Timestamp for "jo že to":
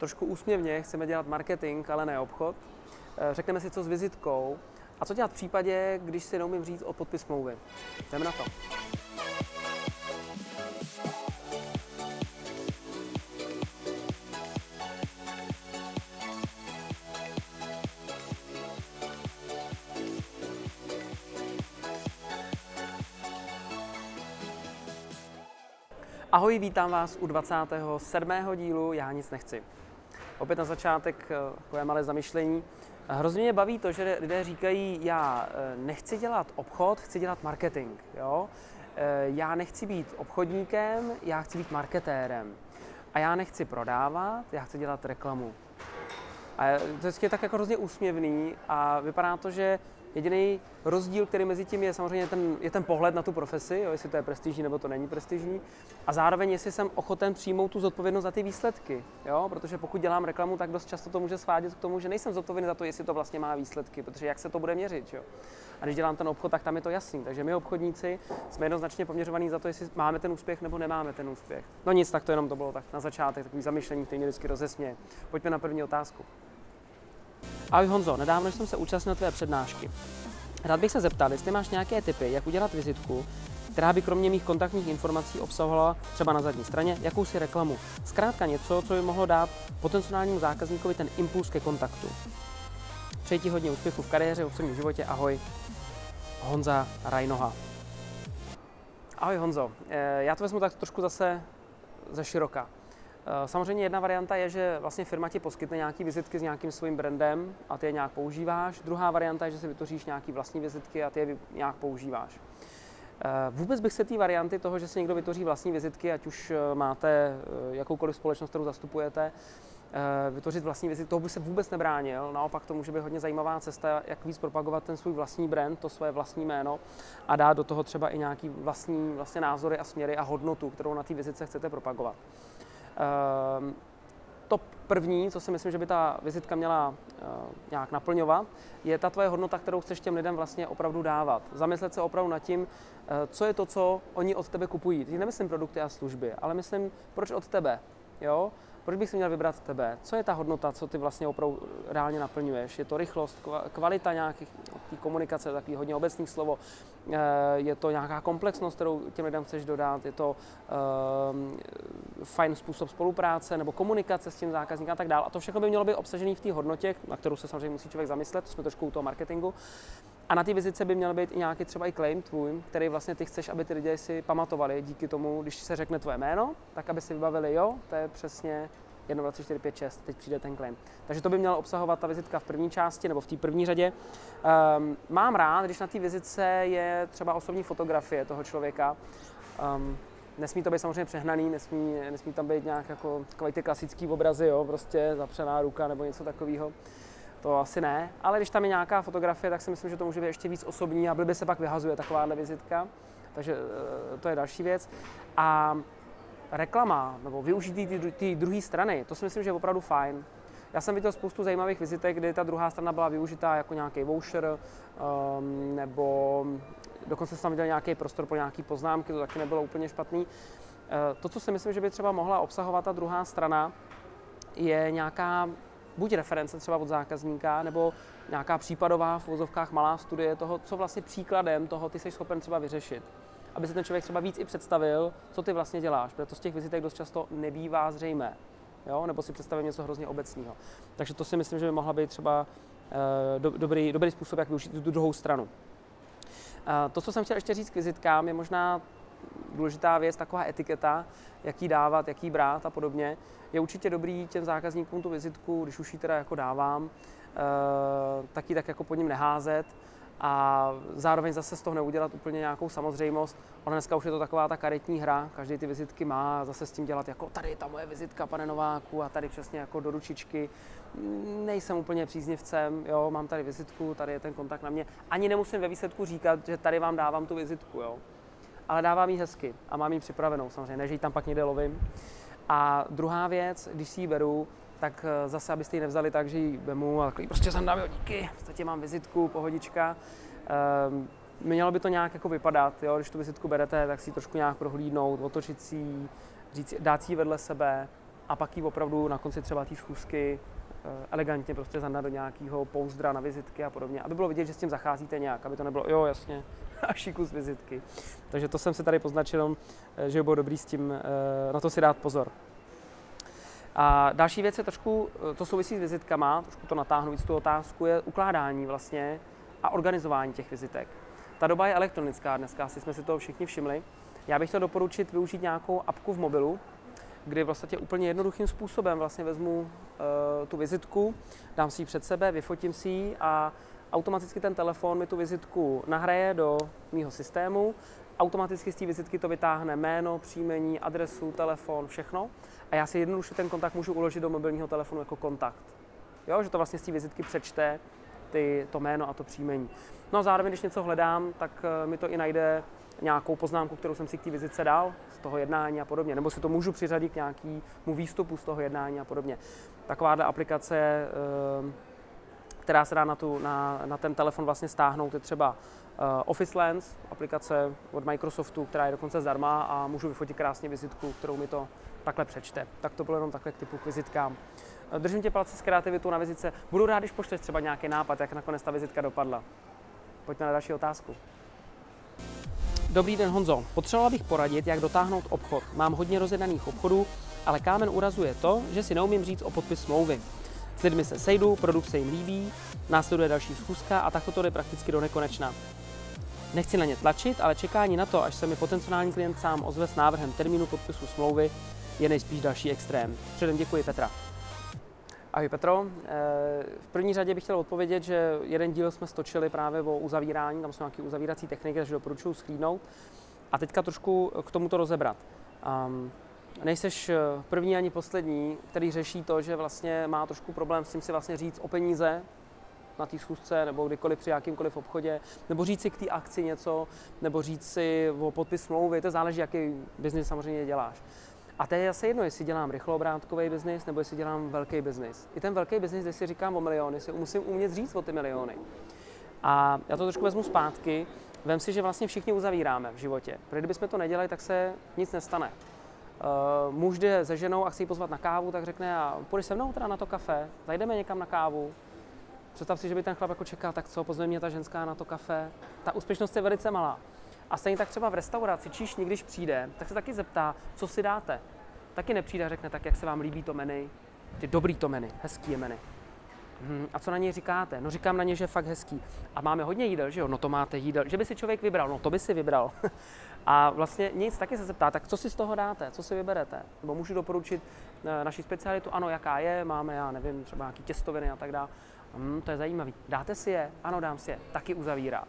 346.26-346.58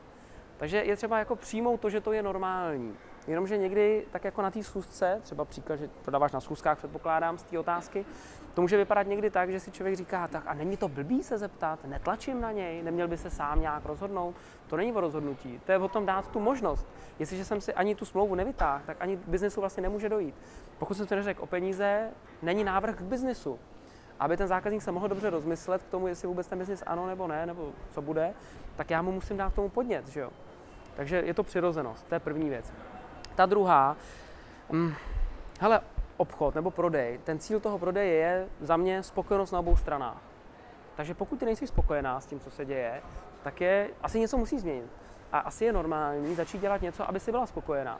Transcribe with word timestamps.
Takže 0.58 0.84
je 0.84 0.96
třeba 0.96 1.20
jako 1.20 1.36
přijmout 1.36 1.82
to, 1.82 1.90
že 1.90 2.02
to 2.02 2.12
je 2.12 2.24
normální. 2.24 2.96
Jenomže 3.28 3.58
někdy, 3.58 4.06
tak 4.12 4.24
jako 4.24 4.42
na 4.42 4.52
té 4.52 4.64
schůzce, 4.64 5.20
třeba 5.24 5.46
příklad, 5.46 5.76
že 5.76 5.90
prodáváš 6.02 6.32
na 6.32 6.40
schůzkách, 6.40 6.78
předpokládám 6.78 7.38
z 7.38 7.44
té 7.44 7.60
otázky, 7.60 8.06
to 8.54 8.62
může 8.62 8.78
vypadat 8.78 9.08
někdy 9.08 9.30
tak, 9.30 9.52
že 9.52 9.60
si 9.60 9.72
člověk 9.72 9.96
říká, 9.96 10.28
tak 10.28 10.44
a 10.46 10.54
není 10.54 10.78
to 10.78 10.88
blbý 10.88 11.24
se 11.24 11.38
zeptat, 11.38 11.80
netlačím 11.86 12.42
na 12.42 12.52
něj, 12.52 12.84
neměl 12.84 13.08
by 13.08 13.18
se 13.18 13.30
sám 13.30 13.62
nějak 13.62 13.86
rozhodnout. 13.86 14.36
To 14.68 14.78
není 14.78 14.94
o 14.94 15.02
rozhodnutí, 15.02 15.60
to 15.66 15.72
je 15.72 15.78
o 15.78 15.88
tom 15.88 16.06
dát 16.06 16.28
tu 16.28 16.40
možnost. 16.40 16.88
Jestliže 17.20 17.46
jsem 17.46 17.62
si 17.62 17.74
ani 17.74 17.96
tu 17.96 18.06
smlouvu 18.06 18.36
nevytáhl, 18.36 18.84
tak 18.86 18.98
ani 19.00 19.16
biznesu 19.16 19.60
vlastně 19.60 19.82
nemůže 19.82 20.10
dojít. 20.10 20.36
Pokud 20.80 20.94
jsem 20.94 21.08
si 21.08 21.16
neřekl 21.16 21.44
o 21.44 21.46
peníze, 21.46 22.10
není 22.42 22.64
návrh 22.64 22.96
k 22.96 23.02
biznesu. 23.02 23.60
Aby 24.20 24.38
ten 24.38 24.48
zákazník 24.48 24.82
se 24.82 24.92
mohl 24.92 25.08
dobře 25.08 25.30
rozmyslet 25.30 25.84
k 25.84 25.90
tomu, 25.90 26.08
jestli 26.08 26.28
vůbec 26.28 26.48
ten 26.48 26.60
biznis 26.60 26.84
ano 26.86 27.08
nebo 27.08 27.28
ne, 27.28 27.46
nebo 27.46 27.72
co 27.92 28.02
bude, 28.02 28.34
tak 28.76 28.90
já 28.90 29.02
mu 29.02 29.12
musím 29.12 29.38
dát 29.38 29.52
k 29.52 29.56
tomu 29.56 29.70
podnět, 29.70 30.08
že 30.08 30.20
jo. 30.20 30.32
Takže 30.96 31.22
je 31.26 31.34
to 31.34 31.44
přirozenost, 31.44 32.08
to 32.08 32.16
je 32.16 32.20
první 32.20 32.50
věc. 32.50 32.74
Ta 33.42 33.46
druhá, 33.46 33.98
hm, 34.72 34.94
hele, 35.60 35.82
obchod 36.18 36.56
nebo 36.56 36.72
prodej, 36.72 37.20
ten 37.24 37.40
cíl 37.40 37.60
toho 37.60 37.80
prodeje 37.80 38.14
je 38.14 38.48
za 38.60 38.78
mě 38.78 39.04
spokojenost 39.04 39.52
na 39.52 39.60
obou 39.60 39.76
stranách. 39.76 40.22
Takže 40.96 41.14
pokud 41.14 41.40
ty 41.40 41.46
nejsi 41.46 41.68
spokojená 41.68 42.20
s 42.20 42.26
tím, 42.26 42.40
co 42.40 42.52
se 42.52 42.66
děje, 42.66 43.02
tak 43.44 43.62
je, 43.62 43.90
asi 44.04 44.20
něco 44.20 44.38
musí 44.38 44.60
změnit. 44.60 44.92
A 45.32 45.40
asi 45.40 45.66
je 45.66 45.74
normální 45.74 46.36
začít 46.36 46.62
dělat 46.62 46.82
něco, 46.82 47.10
aby 47.10 47.20
si 47.20 47.32
byla 47.32 47.46
spokojená. 47.46 48.00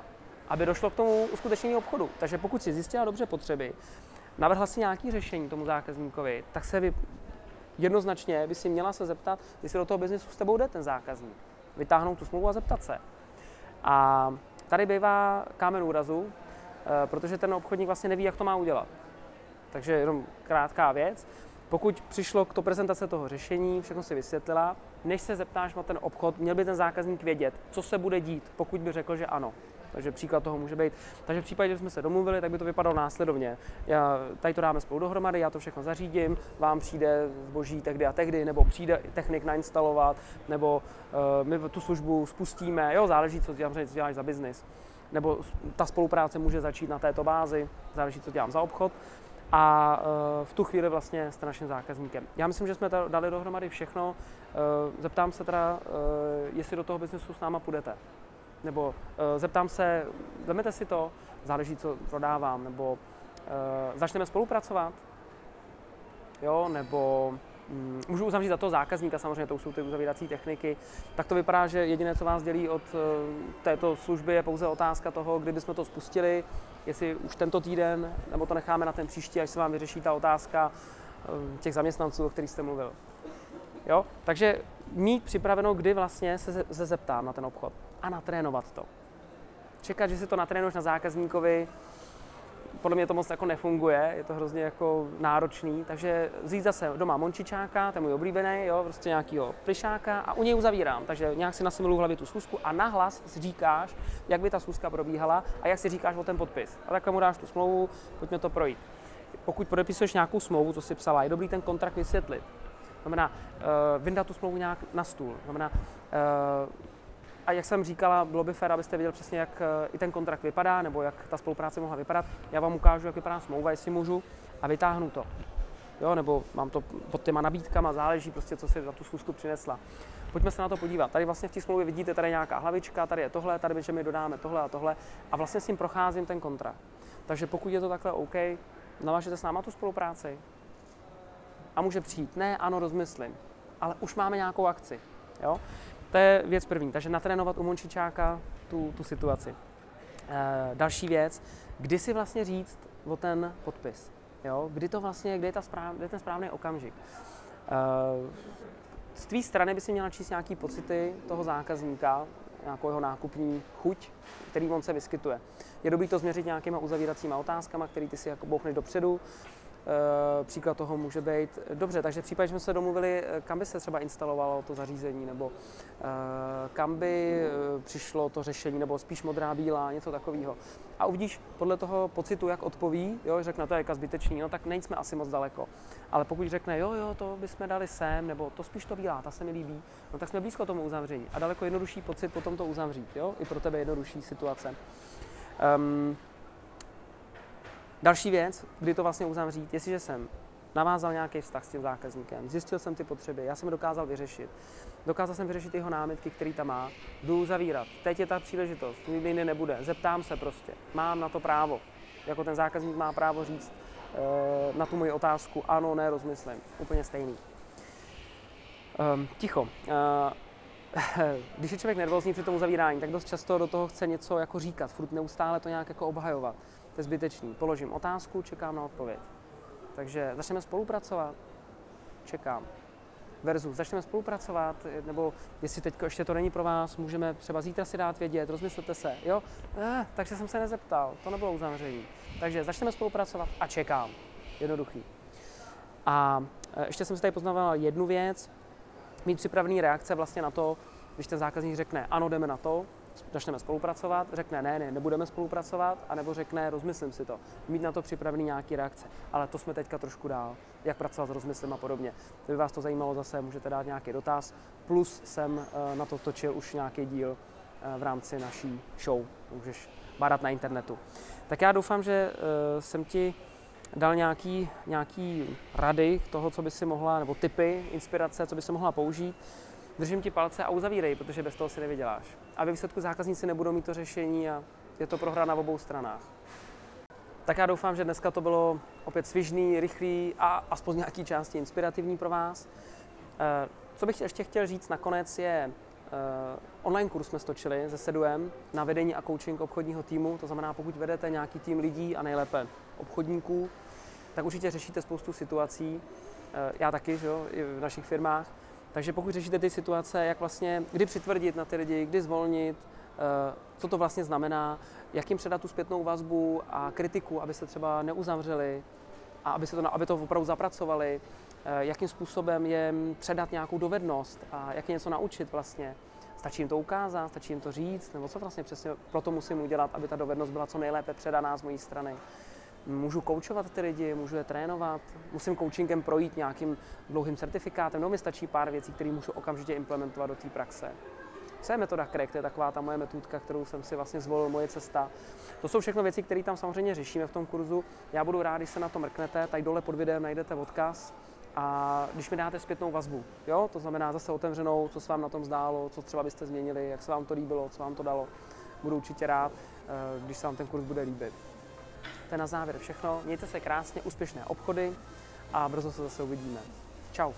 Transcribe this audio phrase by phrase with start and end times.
[0.50, 2.10] Aby došlo k tomu uskutečnění obchodu.
[2.20, 3.74] Takže pokud si zjistila dobře potřeby,
[4.38, 6.94] navrhla si nějaké řešení tomu zákazníkovi, tak se vy,
[7.78, 11.38] jednoznačně by si měla se zeptat, jestli do toho biznesu s tebou jde ten zákazník
[11.78, 12.98] vytáhnout tu smlouvu a zeptat se.
[13.84, 14.34] A
[14.72, 18.88] tady bývá kámen úrazu, eh, protože ten obchodník vlastně neví, jak to má udělat.
[19.72, 21.28] Takže jenom krátká věc.
[21.70, 26.00] Pokud přišlo k to prezentace toho řešení, všechno si vysvětlila, než se zeptáš na ten
[26.02, 29.54] obchod, měl by ten zákazník vědět, co se bude dít, pokud by řekl, že ano.
[29.92, 30.94] Takže příklad toho může být.
[31.26, 33.58] Takže v případě, že jsme se domluvili, tak by to vypadalo následovně.
[33.88, 38.14] Já, tady to dáme spolu dohromady, já to všechno zařídím, vám přijde zboží tehdy a
[38.14, 40.18] tehdy, nebo přijde technik nainstalovat,
[40.50, 40.84] nebo
[41.42, 44.66] uh, my tu službu spustíme, jo, záleží, co dělám, co děláš za biznis.
[45.12, 45.40] Nebo
[45.76, 48.92] ta spolupráce může začít na této bázi, záleží, co dělám za obchod
[49.52, 52.28] a uh, v tu chvíli vlastně jste naším zákazníkem.
[52.38, 54.10] Já myslím, že jsme dali dohromady všechno.
[54.10, 55.80] Uh, zeptám se teda,
[56.54, 57.94] jestli do toho biznesu s náma půjdete.
[58.64, 58.94] Nebo uh,
[59.38, 60.06] zeptám se,
[60.46, 61.12] vezmete si to,
[61.44, 62.98] záleží, co prodávám, nebo
[63.96, 64.94] začneme spolupracovat,
[66.42, 67.34] jo, nebo
[67.70, 70.78] mm, můžu uzavřít za toho zákazníka, samozřejmě to jsou ty uzavírací techniky,
[71.16, 72.82] tak to vypadá, že jediné, co vás dělí od
[73.64, 76.44] této služby, je pouze otázka toho, kdy jsme to spustili,
[76.86, 80.14] jestli už tento týden, nebo to necháme na ten příští, až se vám vyřeší ta
[80.14, 80.72] otázka
[81.60, 82.94] těch zaměstnanců, o kterých jste mluvil.
[83.86, 84.06] Jo?
[84.24, 88.86] Takže mít připraveno, kdy vlastně se, se zeptám na ten obchod a natrénovat to.
[89.82, 91.68] Čekat, že si to natrénuješ na zákazníkovi,
[92.82, 97.18] podle mě to moc jako nefunguje, je to hrozně jako náročný, takže vzít zase doma
[97.18, 101.64] mončičáka, ten můj oblíbený, jo, prostě nějakýho plišáka a u něj uzavírám, takže nějak si
[101.64, 103.96] nasimuluju v hlavě tu schůzku a nahlas si říkáš,
[104.28, 106.80] jak by ta schůzka probíhala a jak si říkáš o ten podpis.
[106.88, 107.90] A takhle mu dáš tu smlouvu,
[108.20, 108.78] pojďme to projít.
[109.46, 112.44] Pokud podepisuješ nějakou smlouvu, co si psala, je dobrý ten kontrakt vysvětlit.
[113.02, 115.34] Znamená, uh, vyndat tu smlouvu nějak na stůl.
[115.44, 116.70] Znamená, uh,
[117.48, 120.44] a jak jsem říkala, bylo by fér, abyste viděli přesně, jak uh, i ten kontrakt
[120.44, 122.26] vypadá, nebo jak ta spolupráce mohla vypadat.
[122.52, 124.24] Já vám ukážu, jak vypadá smlouva, jestli můžu,
[124.62, 125.24] a vytáhnu to.
[126.02, 129.80] Jo, nebo mám to pod těma nabídkama, záleží prostě, co si za tu schůzku přinesla.
[130.32, 131.12] Pojďme se na to podívat.
[131.12, 134.04] Tady vlastně v té smlouvě vidíte, tady nějaká hlavička, tady je tohle, tady že mi
[134.04, 134.96] dodáme tohle a tohle
[135.32, 136.80] a vlastně s tím procházím ten kontrakt.
[137.26, 138.36] Takže pokud je to takhle OK,
[139.02, 140.40] navážete s náma tu spolupráci,
[141.76, 143.36] a může přijít, ne, ano, rozmyslím,
[143.82, 145.00] ale už máme nějakou akci.
[145.44, 145.60] Jo?
[146.12, 148.40] To je věc první, takže natrénovat u Mončičáka
[148.70, 149.56] tu, tu situaci.
[150.30, 151.42] E, další věc,
[151.80, 154.12] kdy si vlastně říct o ten podpis.
[154.44, 154.70] Jo?
[154.74, 156.94] Kdy to vlastně, kdy je, ta správ, kdy je ten správný okamžik.
[156.94, 158.52] E,
[159.16, 162.26] z tvé strany by si měla číst nějaký pocity toho zákazníka,
[162.64, 164.10] nějakou jeho nákupní chuť,
[164.50, 165.42] který on se vyskytuje.
[165.84, 169.20] Je dobré to změřit nějakýma uzavíracíma otázkama, který ty si jako bouchneš dopředu,
[170.44, 173.66] příklad toho může být, dobře, takže v případě, že jsme se domluvili, eh, kam by
[173.66, 176.04] se třeba instalovalo to zařízení, nebo eh,
[176.74, 177.44] kam by
[177.84, 180.58] přišlo to řešení, nebo spíš modrá, bílá, něco takového.
[181.00, 184.66] A uvidíš podle toho pocitu, jak odpoví, jo, řekne, to je jaka zbytečný, no tak
[184.66, 185.68] nejsme asi moc daleko.
[186.12, 189.32] Ale pokud řekne, jo, jo, to bychom dali sem, nebo to spíš to bílá, ta
[189.32, 189.82] se mi líbí,
[190.14, 191.28] no tak jsme blízko tomu uzavření.
[191.34, 194.76] A daleko jednodušší pocit potom to uzavřít, jo, i pro tebe jednodušší situace.
[195.76, 196.18] Um,
[198.04, 200.30] Další věc, kdy to vlastně uzavřít, jestliže jsem
[200.76, 204.50] navázal nějaký vztah s tím zákazníkem, zjistil jsem ty potřeby, já jsem je dokázal vyřešit.
[205.06, 206.90] Dokázal jsem vyřešit jeho námitky, který tam má,
[207.24, 207.88] jdu zavírat.
[208.04, 209.78] Teď je ta příležitost, nikdy jiný nebude.
[209.82, 211.80] Zeptám se prostě, mám na to právo.
[212.28, 213.72] Jako ten zákazník má právo říct
[214.74, 216.62] e, na tu moji otázku, ano, ne, rozmyslím.
[216.80, 217.36] Úplně stejný.
[219.16, 219.62] Um, ticho.
[219.62, 219.68] Uh,
[221.58, 224.60] když je člověk nervózní při tom uzavírání, tak dost často do toho chce něco jako
[224.60, 226.56] říkat, furt neustále to nějak jako obhajovat.
[227.02, 227.54] Je zbytečný.
[227.54, 229.20] Položím otázku, čekám na odpověď.
[229.96, 231.36] Takže začneme spolupracovat,
[232.26, 232.64] čekám.
[233.44, 237.98] Versus začneme spolupracovat, nebo jestli teď ještě to není pro vás, můžeme třeba zítra si
[237.98, 239.44] dát vědět, rozmyslete se, jo?
[239.78, 242.06] Eh, takže jsem se nezeptal, to nebylo uzavření.
[242.40, 244.10] Takže začneme spolupracovat a čekám.
[244.60, 245.04] Jednoduchý.
[246.06, 246.44] A
[246.74, 248.52] eh, ještě jsem si tady poznával jednu věc,
[249.26, 250.78] mít připravený reakce vlastně na to,
[251.16, 252.86] když ten zákazník řekne, ano, jdeme na to,
[253.34, 257.40] začneme spolupracovat, řekne ne, ne, nebudeme spolupracovat, anebo řekne rozmyslím si to.
[257.70, 259.08] Mít na to připravený nějaký reakce.
[259.34, 262.14] Ale to jsme teďka trošku dál, jak pracovat s rozmyslem a podobně.
[262.46, 264.54] Kdyby vás to zajímalo zase, můžete dát nějaký dotaz.
[264.88, 267.38] Plus jsem eh, na to točil už nějaký díl
[267.82, 269.26] eh, v rámci naší show.
[269.52, 269.90] Můžeš
[270.20, 270.98] bádat na internetu.
[271.48, 273.34] Tak já doufám, že eh, jsem ti
[273.96, 278.72] dal nějaký, nějaký rady toho, co by si mohla, nebo typy, inspirace, co by si
[278.72, 279.36] mohla použít
[280.00, 282.24] držím ti palce a uzavírej, protože bez toho si nevyděláš.
[282.58, 284.64] A ve výsledku zákazníci nebudou mít to řešení a
[285.00, 286.22] je to prohra na obou stranách.
[287.46, 292.18] Tak já doufám, že dneska to bylo opět svižný, rychlý a aspoň nějaký části inspirativní
[292.18, 292.68] pro vás.
[293.40, 298.52] Eh, co bych ještě chtěl říct nakonec je, eh, online kurz jsme stočili se Seduem
[298.74, 300.38] na vedení a coaching obchodního týmu.
[300.38, 302.68] To znamená, pokud vedete nějaký tým lidí a nejlépe
[302.98, 303.70] obchodníků,
[304.36, 306.02] tak určitě řešíte spoustu situací.
[306.54, 308.48] Eh, já taky, že jo, i v našich firmách.
[308.94, 313.56] Takže pokud řešíte ty situace, jak vlastně, kdy přitvrdit na ty lidi, kdy zvolnit, eh,
[313.78, 314.80] co to vlastně znamená,
[315.14, 318.84] jak jim předat tu zpětnou vazbu a kritiku, aby se třeba neuzavřeli
[319.46, 321.22] a aby, se to, aby to opravdu zapracovali,
[321.66, 325.96] eh, jakým způsobem je předat nějakou dovednost a jak je něco naučit vlastně.
[326.38, 329.62] Stačí jim to ukázat, stačí jim to říct, nebo co vlastně přesně pro to musím
[329.62, 332.16] udělat, aby ta dovednost byla co nejlépe předaná z mojí strany.
[332.86, 336.78] Můžu koučovat ty lidi, můžu je trénovat, musím coachingem projít nějakým
[337.10, 340.92] dlouhým certifikátem, no mi stačí pár věcí, které můžu okamžitě implementovat do té praxe.
[341.62, 342.32] Co je metoda CREC?
[342.32, 345.10] To je taková ta moje metodka, kterou jsem si vlastně zvolil, moje cesta.
[345.62, 347.84] To jsou všechno věci, které tam samozřejmě řešíme v tom kurzu.
[348.14, 351.14] Já budu rád, když se na to mrknete, tady dole pod videem najdete odkaz
[351.56, 355.30] a když mi dáte zpětnou vazbu, jo, to znamená zase otevřenou, co se vám na
[355.30, 358.28] tom zdálo, co třeba byste změnili, jak se vám to líbilo, co vám to dalo,
[358.84, 361.34] budu určitě rád, eh, když se vám ten kurz bude líbit.
[362.32, 363.22] To je na závěr všechno.
[363.26, 364.94] Mějte se krásně, úspěšné obchody
[365.54, 366.60] a brzo se zase uvidíme.
[367.14, 367.34] Ciao.